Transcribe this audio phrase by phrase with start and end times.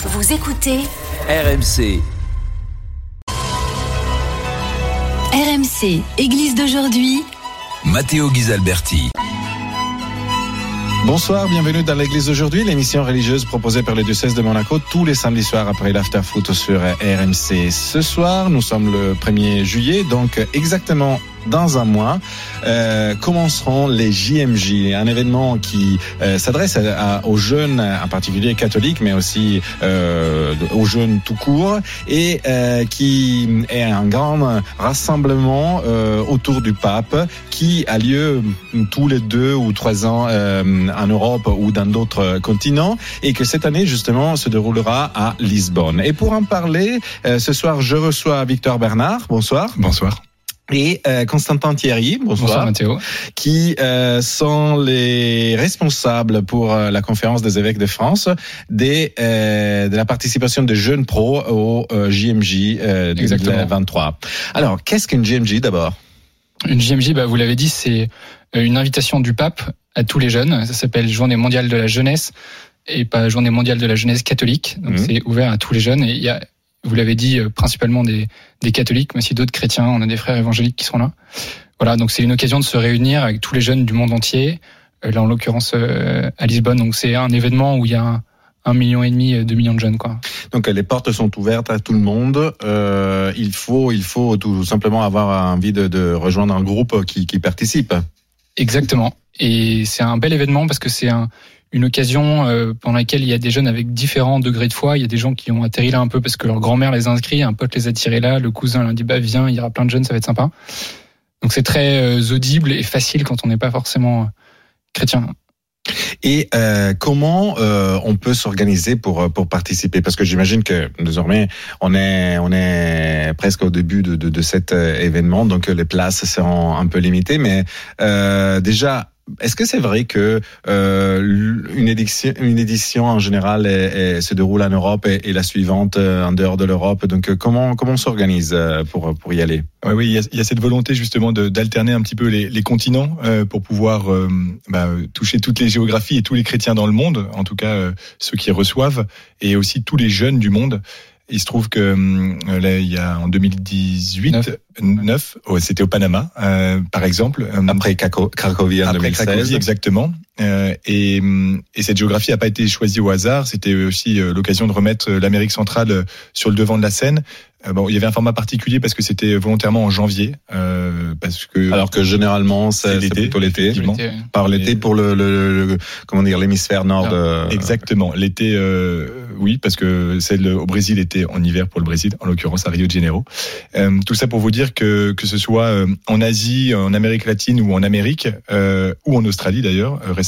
[0.00, 0.78] Vous écoutez
[1.28, 2.00] RMC.
[5.32, 7.24] RMC, Église d'aujourd'hui.
[7.84, 9.10] Matteo Ghisalberti.
[11.04, 15.14] Bonsoir, bienvenue dans l'église d'aujourd'hui, l'émission religieuse proposée par le diocèse de Monaco tous les
[15.14, 17.72] samedis soirs après l'after foot sur RMC.
[17.72, 21.18] Ce soir, nous sommes le 1er juillet, donc exactement
[21.48, 22.18] dans un mois,
[22.66, 26.78] euh, commenceront les JMJ, un événement qui euh, s'adresse
[27.24, 33.48] aux jeunes, en particulier catholiques, mais aussi euh, aux jeunes tout court, et euh, qui
[33.68, 37.16] est un grand rassemblement euh, autour du pape
[37.50, 38.42] qui a lieu
[38.90, 43.44] tous les deux ou trois ans euh, en Europe ou dans d'autres continents, et que
[43.44, 46.00] cette année justement se déroulera à Lisbonne.
[46.04, 49.22] Et pour en parler, ce soir, je reçois Victor Bernard.
[49.28, 49.70] Bonsoir.
[49.76, 50.27] Bonsoir
[50.70, 52.98] et euh, Constantin Thierry, bonsoir, bonsoir Mathéo.
[53.34, 58.28] qui euh, sont les responsables pour euh, la conférence des évêques de France
[58.68, 62.78] des, euh, de la participation des jeunes pros au euh, JMJ
[63.16, 64.18] 2023.
[64.54, 65.94] Alors, qu'est-ce qu'une JMJ d'abord?
[66.66, 68.08] Une JMJ, bah, vous l'avez dit, c'est
[68.54, 69.62] une invitation du pape
[69.94, 70.66] à tous les jeunes.
[70.66, 72.32] Ça s'appelle Journée mondiale de la jeunesse
[72.86, 74.76] et pas Journée mondiale de la jeunesse catholique.
[74.80, 74.98] Donc mmh.
[74.98, 76.40] c'est ouvert à tous les jeunes et il y a
[76.84, 78.28] vous l'avez dit, principalement des,
[78.60, 79.86] des catholiques, mais aussi d'autres chrétiens.
[79.86, 81.12] On a des frères évangéliques qui sont là.
[81.80, 84.60] Voilà, donc c'est une occasion de se réunir avec tous les jeunes du monde entier.
[85.02, 86.78] Là, en l'occurrence, à Lisbonne.
[86.78, 88.20] Donc c'est un événement où il y a
[88.64, 90.20] un, million et demi, deux millions de jeunes, quoi.
[90.52, 92.52] Donc les portes sont ouvertes à tout le monde.
[92.64, 97.26] Euh, il faut, il faut tout simplement avoir envie de, de rejoindre un groupe qui,
[97.26, 97.94] qui participe.
[98.56, 99.14] Exactement.
[99.38, 101.28] Et c'est un bel événement parce que c'est un,
[101.72, 104.96] une occasion euh, pendant laquelle il y a des jeunes avec différents degrés de foi.
[104.96, 106.92] Il y a des gens qui ont atterri là un peu parce que leur grand-mère
[106.92, 109.48] les a inscrits, un pote les a tirés là, le cousin leur dit bah viens,
[109.48, 110.50] il y aura plein de jeunes, ça va être sympa.
[111.42, 114.26] Donc c'est très euh, audible et facile quand on n'est pas forcément euh,
[114.92, 115.26] chrétien.
[116.22, 116.50] Et
[116.98, 120.02] comment on peut s'organiser pour pour participer?
[120.02, 121.48] Parce que j'imagine que désormais
[121.80, 126.76] on est on est presque au début de de, cet événement, donc les places seront
[126.76, 127.38] un peu limitées.
[127.38, 127.64] Mais
[128.60, 134.62] déjà, est-ce que c'est vrai que euh, une édition, une édition en général se déroule
[134.62, 137.06] en Europe et, la suivante euh, en dehors de l'Europe?
[137.06, 139.62] Donc euh, comment comment on s'organise euh, pour pour y aller?
[139.84, 142.48] Oui, oui, il y, a, y a cette volonté justement d'alterner un petit peu les,
[142.48, 144.06] les continents euh, pour pouvoir
[144.68, 147.92] bah, toucher toutes les géographies et tous les chrétiens dans le monde, en tout cas
[148.18, 149.06] ceux qui reçoivent,
[149.40, 150.82] et aussi tous les jeunes du monde.
[151.30, 154.50] Il se trouve que euh, là, il y a en 2018,
[154.80, 157.46] 9, oh, c'était au Panama, euh, par exemple.
[157.68, 159.26] Après Cracovie en Après 2016.
[159.26, 160.12] Cracovie, exactement.
[160.40, 161.20] Euh, et,
[161.74, 163.46] et, cette géographie n'a pas été choisie au hasard.
[163.46, 167.22] C'était aussi euh, l'occasion de remettre l'Amérique centrale sur le devant de la scène.
[167.66, 171.14] Euh, bon, il y avait un format particulier parce que c'était volontairement en janvier, euh,
[171.20, 173.72] parce que alors que généralement c'est plutôt l'été,
[174.30, 177.08] par l'été pour le, le, le, comment dire l'hémisphère nord.
[177.08, 177.52] De...
[177.52, 182.12] Exactement, l'été, euh, oui, parce que celle au Brésil était en hiver pour le Brésil,
[182.20, 183.24] en l'occurrence à Rio de Janeiro.
[183.74, 187.24] Euh, tout ça pour vous dire que que ce soit euh, en Asie, en Amérique
[187.24, 190.27] latine ou en Amérique euh, ou en Australie d'ailleurs récemment,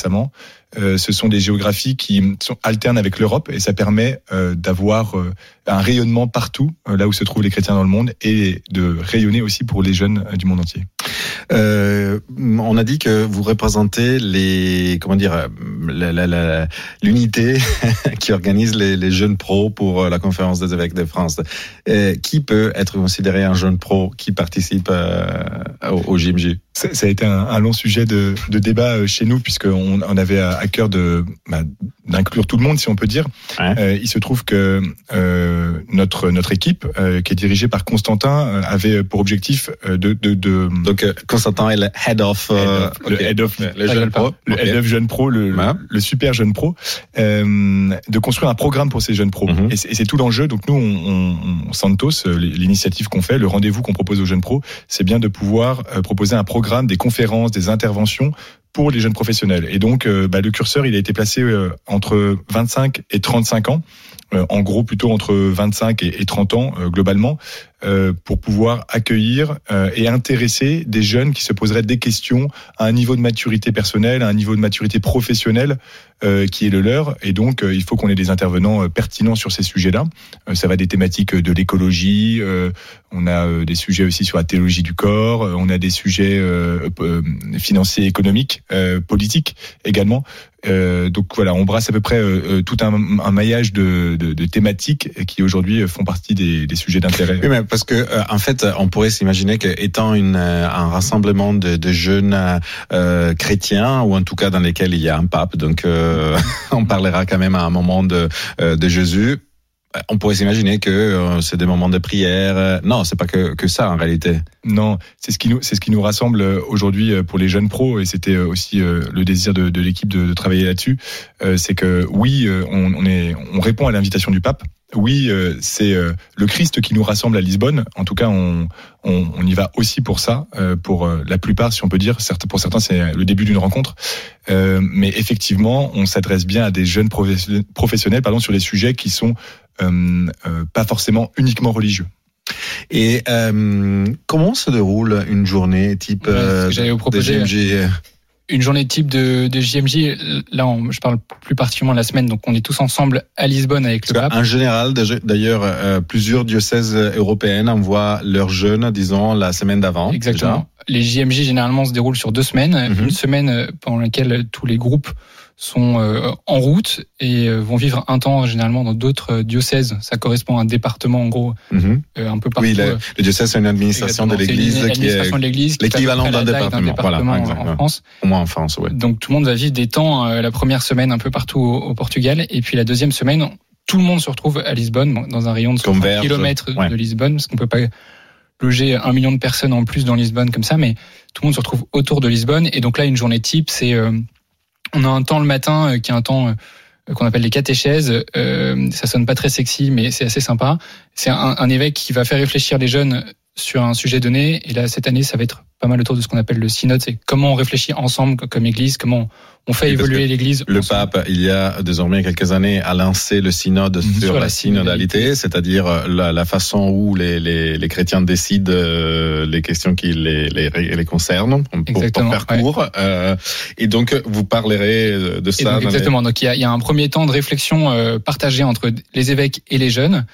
[0.79, 5.19] euh, ce sont des géographies qui sont alternes avec l'Europe et ça permet euh, d'avoir
[5.19, 5.33] euh,
[5.67, 9.43] un rayonnement partout là où se trouvent les chrétiens dans le monde et de rayonner
[9.43, 10.85] aussi pour les jeunes du monde entier.
[11.51, 15.49] On a dit que vous représentez les comment dire
[17.03, 17.59] l'unité
[18.21, 21.41] qui organise les, jeunes pros pour la conférence des évêques de France.
[22.23, 27.27] qui peut être considéré un jeune pro qui participe au, au JMJ ça, a été
[27.27, 31.63] un, long sujet de, de, débat chez nous puisqu'on on avait à cœur de bah,
[32.07, 33.27] d'inclure tout le monde, si on peut dire.
[33.59, 33.75] Ouais.
[33.79, 38.47] Euh, il se trouve que euh, notre notre équipe, euh, qui est dirigée par Constantin,
[38.47, 42.61] euh, avait pour objectif euh, de, de, de donc Constantin est le head of, head
[42.61, 43.11] of okay.
[43.11, 44.69] le head of le jeune pro, le okay.
[44.69, 45.73] head of jeune pro, le, ouais.
[45.89, 46.75] le super jeune pro,
[47.17, 49.47] de construire un programme pour ces jeunes pros.
[49.47, 49.91] Mm -hmm.
[49.91, 50.49] Et c'est tout l'enjeu.
[50.49, 54.61] Donc nous, on, on Santos, l'initiative qu'on fait, le rendez-vous qu'on propose aux jeunes pros,
[54.89, 58.33] c'est bien de pouvoir proposer un programme, des conférences, des interventions
[58.73, 59.67] pour les jeunes professionnels.
[59.71, 63.69] Et donc, euh, bah, le curseur, il a été placé euh, entre 25 et 35
[63.69, 63.83] ans,
[64.33, 67.39] en gros plutôt entre 25 et, et 30 ans globalement,
[68.25, 69.59] pour pouvoir accueillir
[69.97, 74.23] et intéresser des jeunes qui se poseraient des questions à un niveau de maturité personnelle,
[74.23, 75.79] à un niveau de maturité professionnelle
[76.53, 77.17] qui est le leur.
[77.23, 80.05] Et donc, il faut qu'on ait des intervenants pertinents sur ces sujets-là.
[80.53, 82.43] ça va des thématiques de l'écologie,
[83.13, 86.39] on a des sujets aussi sur la théologie du corps, on a des sujets
[87.59, 88.63] financiers, économiques,
[89.09, 89.57] politiques
[89.87, 90.23] également.
[90.67, 94.33] Euh, donc voilà, on brasse à peu près euh, tout un, un maillage de, de,
[94.33, 97.39] de, thématiques qui aujourd'hui font partie des, des sujets d'intérêt.
[97.43, 101.77] Oui, mais parce que euh, en fait, on pourrait s'imaginer qu'étant une un rassemblement de,
[101.77, 102.61] de jeunes
[102.93, 105.87] euh, chrétiens ou en tout cas dans lesquels il y a un pape, donc
[106.71, 108.29] on parlera quand même à un moment de,
[108.59, 109.39] de Jésus
[110.09, 112.81] on pourrait s'imaginer que euh, c'est des moments de prière.
[112.85, 114.41] Non, c'est pas que, que ça en réalité.
[114.65, 117.99] Non, c'est ce qui nous c'est ce qui nous rassemble aujourd'hui pour les jeunes pros
[117.99, 120.99] et c'était aussi le désir de, de l'équipe de, de, travailler là-dessus.
[121.57, 124.63] C'est que oui, on, on, est on répond à l'invitation du pape
[124.95, 127.85] oui, euh, c'est euh, le Christ qui nous rassemble à Lisbonne.
[127.97, 128.67] En tout cas, on,
[129.05, 130.47] on, y va aussi pour ça.
[130.57, 133.95] Euh, pour la plupart, si on peut dire, pour certains, c'est le début d'une rencontre.
[134.49, 139.35] mais effectivement, on s'adresse bien à des jeunes professionnels, pardon, sur des sujets qui sont
[140.73, 142.07] pas forcément uniquement religieux.
[142.91, 143.23] Et
[144.27, 147.43] comment se déroule une journée type ouais, vous proposer,
[148.51, 152.41] une journée type de, de JMJ, là, je parle plus particulièrement de la semaine, donc
[152.47, 154.33] on est tous ensemble à Lisbonne avec le pape.
[154.35, 160.13] En général, d'ailleurs, euh, plusieurs diocèses européennes envoient leurs jeunes, disons, la semaine d'avant.
[160.13, 160.69] Exactement.
[160.89, 163.05] Les JMJ généralement se déroulent sur deux semaines, mhm.
[163.05, 165.11] une semaine euh, pendant laquelle tous les groupes
[165.61, 169.95] sont euh, en route et euh, vont vivre un temps généralement dans d'autres euh, diocèses.
[170.01, 172.01] Ça correspond à un département en gros mhm.
[172.17, 172.71] un peu partout.
[172.71, 177.75] Oui, le, diocèse c'est une administration de l'Église qui est l'équivalent d'un département, voilà, en
[177.75, 178.03] France.
[178.23, 178.89] Au moins en France, ouais.
[178.91, 181.95] Donc tout le monde va vivre des temps la première semaine un peu partout au,
[181.95, 183.51] Portugal et puis la deuxième semaine
[183.87, 187.35] tout le monde se retrouve à Lisbonne dans un rayon de 60 km de Lisbonne
[187.35, 187.81] parce qu'on peut pas
[188.61, 190.95] loger un million de personnes en plus dans Lisbonne comme ça, mais
[191.35, 193.95] tout le monde se retrouve autour de Lisbonne et donc là une journée type c'est
[194.95, 197.51] on a un temps le matin euh, qui est un temps euh, qu'on appelle les
[197.51, 198.25] catéchèses.
[198.37, 200.79] Euh, ça sonne pas très sexy, mais c'est assez sympa.
[201.15, 203.25] C'est un, évêque qui va faire réfléchir les jeunes
[203.57, 204.61] sur un sujet donné.
[204.69, 206.69] Et là, cette année, ça va être pas mal autour de ce qu'on appelle le
[206.69, 207.03] synode.
[207.03, 209.29] C'est comment on réfléchit ensemble comme Église, comment
[209.67, 210.65] on fait évoluer l'Église.
[210.69, 214.21] Le pape, il y a désormais quelques années, a lancé le synode mhm.
[214.21, 219.47] sur, la, synodalité, c'est-à-dire euh, la, la, façon où les, les, les, chrétiens décident euh,
[219.47, 222.87] les questions qui les, les, concernent, pour, pour faire court.
[222.97, 223.37] Euh,
[223.79, 225.79] et donc, vous parlerez de ça.
[225.81, 226.23] exactement.
[226.23, 228.91] Donc, il y, a, il y, a, un premier temps de réflexion euh, partagé entre
[229.15, 230.27] les évêques et les jeunes,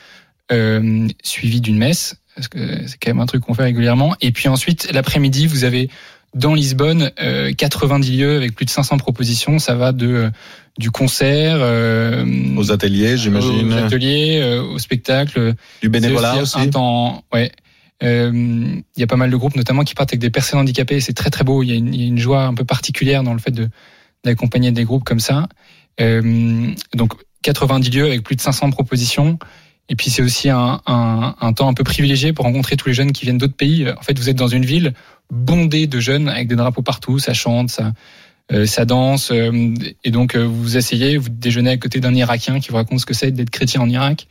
[1.22, 4.14] suivi d'une messe parce que c'est quand même un truc qu'on fait régulièrement.
[4.20, 5.88] Et puis ensuite, l'après-midi, vous avez
[6.34, 9.58] dans Lisbonne euh, 90 lieux avec plus de 500 propositions.
[9.58, 10.30] Ça va de euh,
[10.78, 12.24] du concert euh,
[12.56, 16.58] aux ateliers, j'imagine, aux ateliers, euh, au spectacle, du bénévolat aussi.
[16.60, 17.50] Un temps, ouais.
[18.02, 21.00] Il y a pas mal de groupes, notamment qui partent avec des personnes handicapées.
[21.00, 21.62] C'est très très beau.
[21.62, 23.68] Il y, a une, y, a une joie un peu particulière dans le fait de
[24.22, 25.48] d'accompagner des groupes comme ça.
[25.98, 29.38] donc 90 lieux avec plus de 500 propositions.
[29.88, 32.94] Et puis c'est aussi un, un, un, temps un peu privilégié pour rencontrer tous les
[32.94, 33.88] jeunes qui viennent d'autres pays.
[33.96, 34.94] En fait, vous êtes dans une ville
[35.30, 37.92] bondée de jeunes avec des drapeaux partout, ça chante, ça,
[38.52, 39.30] euh, ça danse.
[39.30, 39.74] Euh,
[40.04, 43.00] et donc euh, vous vous asseyez, vous déjeunez à côté d'un Irakien qui vous raconte
[43.00, 44.26] ce que c'est d'être chrétien en Irak.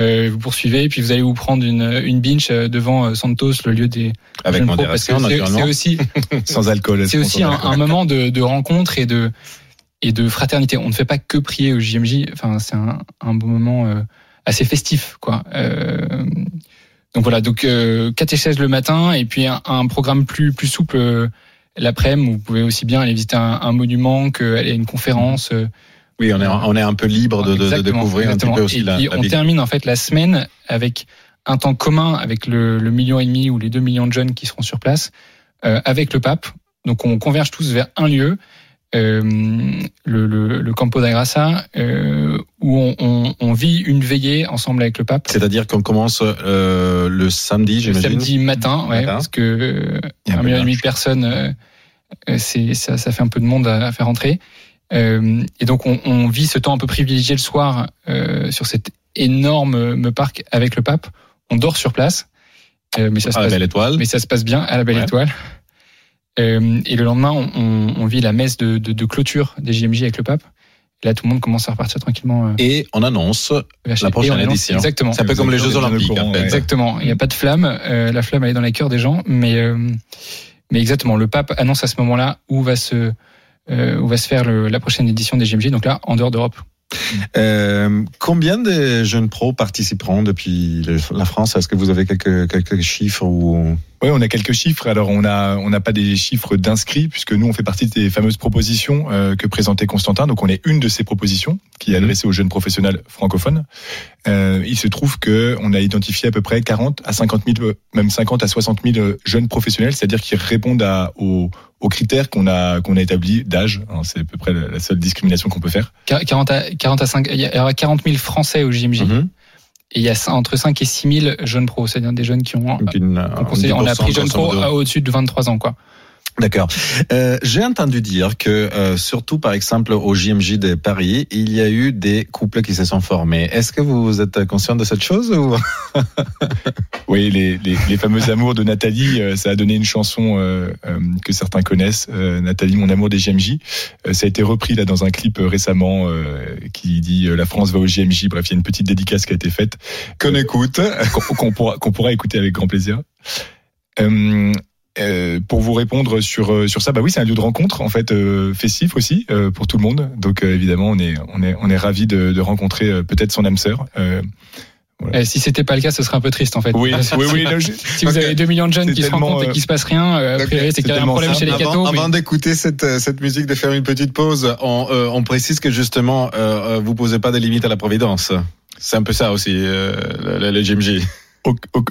[0.00, 3.72] Euh, vous poursuivez, et puis vous allez vous prendre une, une binge devant Santos, le
[3.72, 4.12] lieu des
[4.44, 5.98] avec modération, C'est aussi
[6.44, 7.08] sans alcool.
[7.08, 9.32] C'est aussi un, un, moment de, de rencontre et de
[10.00, 10.76] et de fraternité.
[10.76, 12.26] On ne fait pas que prier au JMJ.
[12.32, 14.04] Enfin, c'est un, un bon moment
[14.48, 15.44] assez festif, quoi.
[15.54, 16.24] Euh,
[17.14, 21.28] donc voilà, donc euh, catéchèse le matin et puis un, programme plus plus souple euh,
[21.76, 22.32] l'après-midi.
[22.32, 25.50] Vous pouvez aussi bien aller visiter un, monument qu'aller à une conférence.
[25.52, 25.68] Euh.
[26.20, 28.78] oui, on est on est un peu libre de, de, découvrir un petit peu aussi
[28.78, 31.06] et la, puis on termine en fait la semaine avec
[31.46, 34.34] un temps commun avec le, le, million et demi ou les deux millions de jeunes
[34.34, 35.10] qui seront sur place,
[35.62, 36.46] avec le pape.
[36.84, 38.38] Donc on converge tous vers un lieu
[38.94, 39.22] euh,
[40.04, 44.82] le, le, le, Campo da Graça, euh, où on, on, on, vit une veillée ensemble
[44.82, 45.28] avec le pape.
[45.28, 48.02] C'est-à-dire qu'on commence euh, le samedi, j'imagine.
[48.02, 51.52] Le samedi matin, ouais, parce que euh, un million et demi de personnes, euh,
[52.38, 54.40] c'est ça, ça, fait un peu de monde à, faire entrer.
[54.94, 57.90] Euh, et donc on, on, vit ce temps un peu privilégié le soir
[58.50, 61.08] sur cet énorme parc avec le pape.
[61.50, 62.28] On dort sur place.
[62.96, 63.96] mais ça se à passe, la belle étoile.
[63.98, 65.28] Mais ça se passe bien à la belle étoile.
[66.38, 70.02] Euh, et le lendemain, on, on vit la messe de, de, de, clôture des JMJ
[70.02, 70.42] avec le pape.
[71.04, 72.48] Là, tout le monde commence à repartir tranquillement.
[72.48, 73.52] Euh, et on annonce
[73.84, 74.76] la prochaine édition.
[74.76, 75.12] Exactement.
[75.12, 76.18] C'est un peu comme les Jeux Olympiques.
[76.34, 76.98] Exactement.
[77.00, 77.64] Il n'y a pas de flamme.
[77.64, 79.22] Euh, la flamme, elle est dans les cœurs des gens.
[79.26, 79.62] Mais,
[80.72, 83.12] mais exactement, le pape annonce à ce moment-là où va se,
[83.70, 85.70] où va se faire le, la prochaine édition des JMJ.
[85.70, 86.56] Donc là, en dehors d'Europe.
[87.36, 91.56] Euh, combien de jeunes pros participeront depuis la France?
[91.56, 94.86] Est-ce que vous avez quelques, quelques chiffres ou oui, on a quelques chiffres.
[94.86, 98.10] Alors, on a on n'a pas des chiffres d'inscrits puisque nous on fait partie des
[98.10, 100.26] fameuses propositions euh, que présentait Constantin.
[100.26, 102.04] Donc, on est une de ces propositions qui est mhm.
[102.04, 103.64] adressée aux jeunes professionnels francophones.
[104.28, 107.72] Euh, il se trouve que on a identifié à peu près 40 à 50 000,
[107.94, 111.50] même 50 à 60 000 jeunes professionnels, c'est-à-dire qui répondent à, aux,
[111.80, 113.80] aux critères qu'on a qu'on a établis d'âge.
[113.90, 115.92] Hein, c'est à peu près la seule discrimination qu'on peut faire.
[116.06, 119.02] 40 à 40 à 5, il y aura 40 000 Français au JMJ.
[119.92, 122.56] Et il y a entre 5 et 6 000 jeunes pros, c'est-à-dire des jeunes qui
[122.56, 122.78] ont.
[122.94, 125.74] Une, on, on a pris jeunes pros à au-dessus de 23 ans, quoi.
[126.38, 126.68] D'accord.
[127.12, 131.60] Euh, J'ai entendu dire que, euh, surtout par exemple au JMJ de Paris, il y
[131.60, 133.48] a eu des couples qui se sont formés.
[133.52, 135.56] Est-ce que vous êtes conscient de cette chose ou
[137.08, 140.72] Oui, les, les, les, fameux amours de Nathalie, euh, ça a donné une chanson euh,
[140.86, 143.58] euh, que certains connaissent, Nathalie, mon amour des JMJ.
[144.12, 146.06] ça a été repris là dans un clip récemment
[146.72, 148.28] qui dit La France va au JMJ.
[148.28, 149.74] Bref, il y a une petite dédicace qui a été faite.
[150.20, 150.80] Qu'on écoute.
[151.12, 153.00] Qu'on pourra, qu'on pourra écouter avec grand plaisir.
[154.00, 154.52] Euh,
[154.98, 157.80] euh, pour vous répondre sur euh, sur ça, bah oui, c'est un lieu de rencontre
[157.80, 160.10] en fait euh, festif aussi euh, pour tout le monde.
[160.16, 163.56] Donc évidemment, on est on est on est ravi de, de rencontrer peut-être son âme
[163.56, 163.86] sœur.
[165.00, 165.24] Voilà.
[165.24, 166.72] si c'était pas le cas, ce serait un peu triste en fait.
[166.74, 167.72] Oui, oui, oui.
[167.96, 170.14] si vous avez 2 millions de jeunes qui se rencontrent et qui se passe rien,
[170.14, 171.70] a priori c'est qu'il y a un problème chez les cathos.
[171.70, 175.70] Avant, avant d'écouter cette cette musique, de faire une petite pause, on, on précise que
[175.70, 176.30] justement,
[176.82, 178.32] vous posez pas de limites à la providence.
[178.80, 181.02] C'est un peu ça aussi, le, le GMJ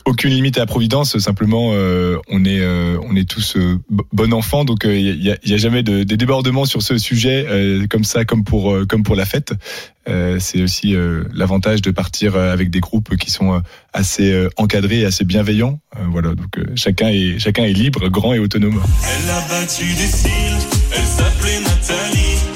[0.05, 1.17] aucune limite à la providence.
[1.17, 5.37] Simplement, euh, on est euh, on est tous euh, bon enfant, donc il y a,
[5.43, 7.45] y, a, jamais de, des débordements sur ce sujet
[7.89, 9.53] comme ça, comme pour comme pour la fête.
[10.39, 10.95] c'est aussi
[11.33, 13.61] l'avantage de partir avec des groupes qui sont
[13.93, 15.79] assez encadrés, assez bienveillants.
[16.11, 18.81] voilà, donc chacun est chacun est libre, grand et autonome.
[19.03, 20.29] Elle a battu des cils,
[20.95, 22.46] elle s'appelait Nathalie,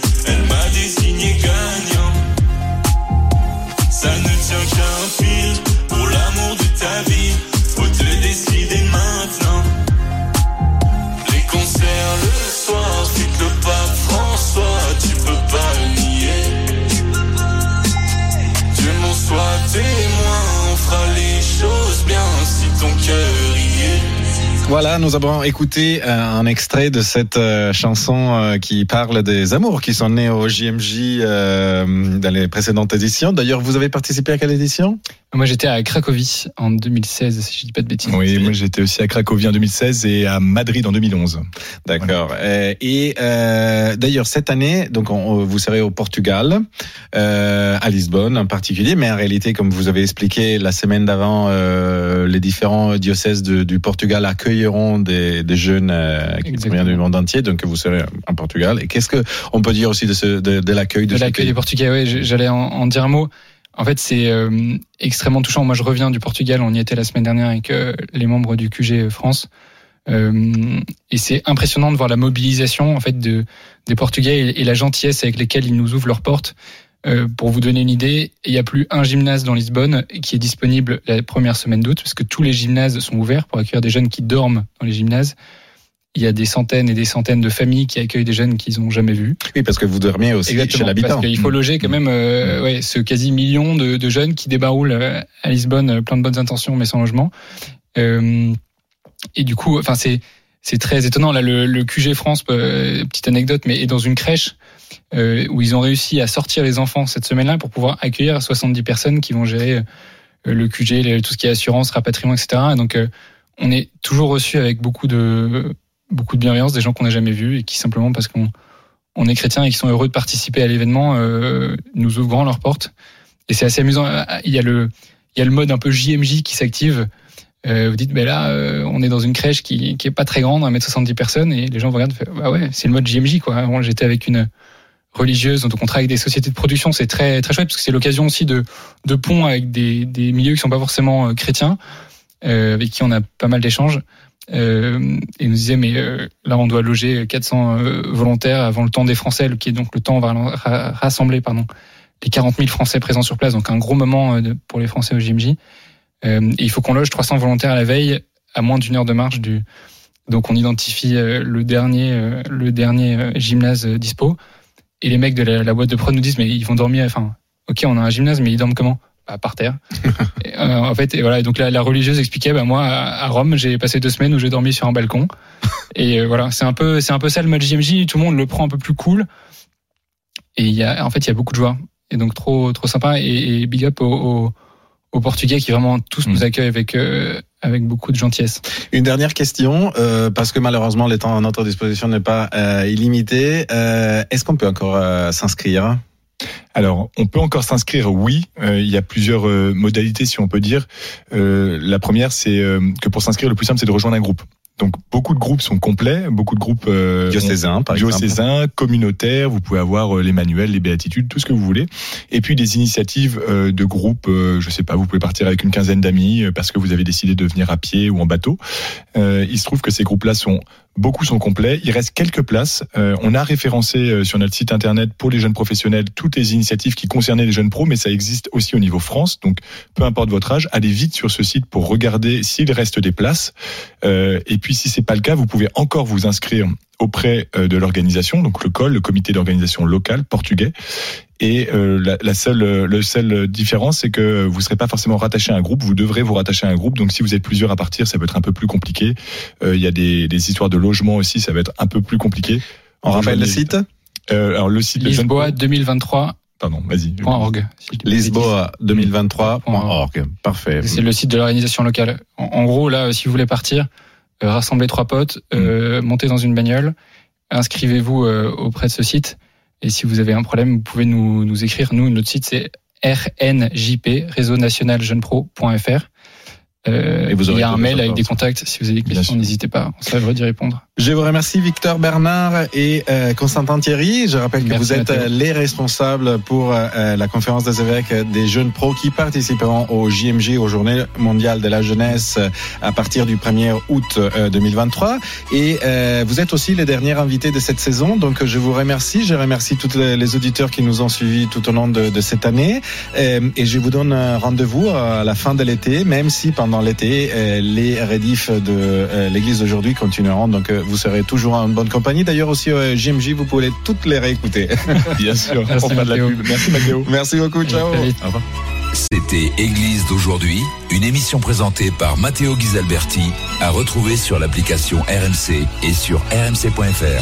[24.71, 29.53] Voilà, nous avons écouté euh, un extrait de cette euh, chanson euh, qui parle des
[29.53, 33.33] amours qui sont nés au JMJ dans les précédentes éditions.
[33.33, 34.97] D'ailleurs, vous avez participé à quelle édition?
[35.33, 38.13] Moi, j'étais à Cracovie en 2016, si je dis pas de bêtises.
[38.13, 41.39] Oui, moi j'étais aussi à Cracovie en 2016 et à Madrid en 2011.
[41.87, 42.27] D'accord.
[42.27, 42.73] Voilà.
[42.81, 46.59] Et euh, d'ailleurs, cette année, donc on, vous serez au Portugal,
[47.15, 51.45] euh, à Lisbonne en particulier, mais en réalité, comme vous avez expliqué la semaine d'avant,
[51.47, 54.60] euh, les différents diocèses de, du Portugal accueillent
[54.99, 58.79] des, des jeunes euh, qui viennent du monde entier, donc vous serez en Portugal.
[58.81, 61.45] Et qu'est-ce que on peut dire aussi de, ce, de, de l'accueil de, de l'accueil
[61.45, 63.29] des Portugais Oui, j'allais en, en, dire un mot.
[63.77, 65.63] En fait, c'est euh, extrêmement touchant.
[65.63, 66.61] Moi, je reviens du Portugal.
[66.61, 69.47] On y était la semaine dernière avec euh, les membres du QG France.
[70.07, 73.45] Et c'est impressionnant de voir la mobilisation en fait de,
[73.85, 76.55] des Portugais et, et la gentillesse avec lesquelles ils nous ouvrent leurs portes.
[77.07, 80.35] Euh, pour vous donner une idée, il n'y a plus un gymnase dans Lisbonne qui
[80.35, 83.81] est disponible la première semaine d'août, parce que tous les gymnases sont ouverts pour accueillir
[83.81, 85.35] des jeunes qui dorment dans les gymnases.
[86.13, 88.81] Il y a des centaines et des centaines de familles qui accueillent des jeunes qu'ils
[88.81, 89.37] n'ont jamais vus.
[89.55, 91.07] Oui, parce que vous dormiez aussi Exactement, chez l'habitant.
[91.07, 92.63] Parce qu'il faut loger quand même euh, Mmh.
[92.63, 96.21] ouais, ce quasi million de, de jeunes qui débaroulent euh, à Lisbonne, euh, plein de
[96.21, 97.31] bonnes intentions mais sans logement.
[97.97, 98.53] Euh,
[99.35, 100.19] et du coup, enfin c'est
[100.61, 101.31] c'est très étonnant.
[101.31, 104.55] Là, le, le QG France, euh, petite anecdote, mais est dans une crèche
[105.13, 108.83] euh, où ils ont réussi à sortir les enfants cette semaine-là pour pouvoir accueillir 70
[108.83, 109.83] personnes qui vont gérer euh,
[110.45, 112.61] le QG, les- tout ce qui est assurance, rapatriement, etc.
[112.73, 113.07] Et donc, euh,
[113.59, 115.73] on est toujours reçu avec beaucoup de
[116.09, 118.49] beaucoup de bienveillance, des gens qu'on n'a jamais vus et qui simplement parce qu'on
[119.15, 122.43] on est chrétien et qui sont heureux de participer à l'événement, euh, nous ouvrent grand
[122.43, 122.91] leurs portes.
[123.49, 124.05] Et c'est assez amusant.
[124.45, 124.89] Il y a le
[125.35, 127.07] il y a le mode un peu JMJ qui s'active.
[127.67, 130.25] Euh, vous dites, ben là, euh, on est dans une crèche qui, qui est pas
[130.25, 133.39] très grande, 1m70 personnes, et les gens vous regardent, bah ouais, c'est le mode JMJ,
[133.39, 133.55] quoi.
[133.55, 134.49] Avant, j'étais avec une
[135.13, 137.81] religieuse, donc on travaille avec des sociétés de production, c'est très, très chouette, parce que
[137.83, 138.63] c'est l'occasion aussi de,
[139.05, 141.77] de pont avec des, des milieux qui sont pas forcément euh, chrétiens,
[142.45, 143.99] euh, avec qui on a pas mal d'échanges.
[144.51, 148.89] Euh, et nous disait mais euh, là on doit loger 400 euh, volontaires avant le
[148.89, 151.65] temps des Français, qui est donc le temps on va ra- rassembler pardon
[152.23, 155.13] les 40 000 Français présents sur place, donc un gros moment euh, pour les Français
[155.15, 155.49] au JMJ.
[156.25, 158.21] Euh, et il faut qu'on loge 300 volontaires à la veille,
[158.53, 159.63] à moins d'une heure de marche du.
[160.29, 164.37] Donc on identifie euh, le dernier, euh, le dernier euh, gymnase dispo.
[165.01, 167.05] Et les mecs de la, la boîte de prod nous disent mais ils vont dormir.
[167.05, 167.35] Enfin,
[167.69, 168.99] ok, on a un gymnase, mais ils dorment comment?
[169.27, 169.77] Bah, Par terre.
[170.45, 171.39] Et, euh, en fait, et voilà.
[171.39, 174.33] Et donc la, la religieuse expliquait, bah moi à à Rome, j'ai passé deux semaines
[174.33, 175.27] où j'ai dormi sur un balcon.
[175.95, 178.05] Et euh, voilà, c'est un peu, c'est un peu ça le mode JMJ.
[178.07, 179.25] Tout le monde le prend un peu plus cool.
[180.57, 181.77] Et il y a, en fait, il y a beaucoup de joie.
[182.09, 183.19] Et donc trop, trop sympa.
[183.19, 184.53] Et, et big up aux, aux,
[185.11, 186.31] aux Portugais qui vraiment tous Mm.
[186.31, 188.61] nous accueillent avec, euh, avec beaucoup de gentillesse.
[188.91, 192.87] Une dernière question, euh, parce que malheureusement le temps à notre disposition n'est pas euh,
[192.87, 193.65] illimité.
[193.71, 195.97] Euh, Est-ce qu'on peut encore euh, s'inscrire?
[196.73, 198.45] Alors, on peut encore s'inscrire, oui.
[198.61, 200.87] Euh, il y a plusieurs euh, modalités, si on peut dire.
[201.33, 204.21] Euh, la première, c'est euh, que pour s'inscrire, le plus simple, c'est de rejoindre un
[204.21, 204.41] groupe.
[204.81, 209.47] Donc beaucoup de groupes sont complets, beaucoup de groupes euh, diocésains, par diocésains, communautaires.
[209.47, 211.85] Vous pouvez avoir euh, les manuels, les béatitudes, tout ce que vous voulez.
[212.31, 214.27] Et puis des initiatives euh, de groupes.
[214.27, 217.35] Je sais pas, vous pouvez partir avec une quinzaine d'amis parce que vous avez décidé
[217.35, 218.57] de venir à pied ou en bateau.
[219.15, 220.59] il se trouve que ces groupes-là sont
[220.97, 221.79] Beaucoup sont complets.
[221.83, 222.83] Il reste quelques places.
[222.97, 226.53] Euh, on a référencé euh, sur notre site internet pour les jeunes professionnels toutes les
[226.53, 229.39] initiatives qui concernaient les jeunes pros, mais ça existe aussi au niveau France.
[229.39, 229.59] Donc,
[229.95, 233.53] peu importe votre âge, allez vite sur ce site pour regarder s'il reste des places.
[234.03, 236.67] Euh, et puis, si c'est pas le cas, vous pouvez encore vous inscrire
[237.01, 240.71] auprès de l'organisation, donc le COL, le comité d'organisation local portugais.
[241.41, 245.51] Et euh, la, seule, le seule différence, c'est que vous ne serez pas forcément rattaché
[245.51, 245.81] à un groupe.
[245.81, 246.99] Vous devrez vous rattacher à un groupe.
[246.99, 249.15] Donc, si vous êtes plusieurs à partir, ça peut être un peu plus compliqué.
[249.63, 252.01] Euh, il y a des, des, histoires de logement aussi, ça va être un peu
[252.01, 252.61] plus compliqué.
[253.01, 253.75] On rappelle le site
[254.31, 256.35] euh, Alors, le site Lisboa 2023.
[256.59, 257.15] Pardon, vas-y.
[257.25, 257.65] .org.
[258.03, 260.25] Lisboa 2023.org.
[260.43, 260.81] Parfait.
[260.83, 262.19] C'est le site de l'organisation locale.
[262.37, 263.87] En, gros, là, si vous voulez partir, euh,
[264.47, 266.05] rassemblez trois potes, euh, mm.
[266.05, 266.93] montez dans une bagnole,
[267.49, 269.37] inscrivez-vous auprès de ce site.
[269.81, 271.93] Et si vous avez un problème, vous pouvez nous, nous écrire.
[271.93, 272.71] Nous, notre site, c'est
[273.03, 275.01] rnjp, réseau national.
[276.87, 278.63] Euh, et vous il y a un mail avec des contacts.
[278.65, 279.91] Si vous avez des questions, n'hésitez pas.
[279.99, 280.81] On sera d'y répondre.
[280.97, 284.27] Je vous remercie Victor Bernard et euh, Constantin Thierry.
[284.27, 288.47] Je rappelle que vous êtes euh, les responsables pour euh, la conférence des évêques des
[288.47, 292.37] jeunes pros qui participeront au JMG, aux Journées mondiales de la jeunesse,
[292.81, 294.19] à partir du 1er août
[294.51, 295.17] 2023.
[295.53, 295.79] Et
[296.25, 298.17] vous êtes aussi les derniers invités de cette saison.
[298.17, 299.25] Donc je vous remercie.
[299.25, 302.45] Je remercie tous les auditeurs qui nous ont suivis tout au long de, de cette
[302.45, 302.81] année.
[303.15, 307.29] Et je vous donne rendez-vous à la fin de l'été, même si pendant l'été,
[307.61, 310.47] les rédifs de l'Église d'aujourd'hui continueront.
[310.47, 312.23] Donc vous serez toujours en bonne compagnie.
[312.23, 314.69] D'ailleurs aussi au JMJ, vous pouvez toutes les réécouter.
[315.17, 316.41] Bien sûr, Merci, on de la pub.
[316.47, 317.05] Merci Mathéo.
[317.09, 317.87] Merci beaucoup, ciao.
[317.87, 318.41] Au revoir.
[318.93, 320.61] C'était Église d'aujourd'hui,
[320.91, 327.19] une émission présentée par Matteo Ghisalberti, à retrouver sur l'application RMC et sur rmc.fr.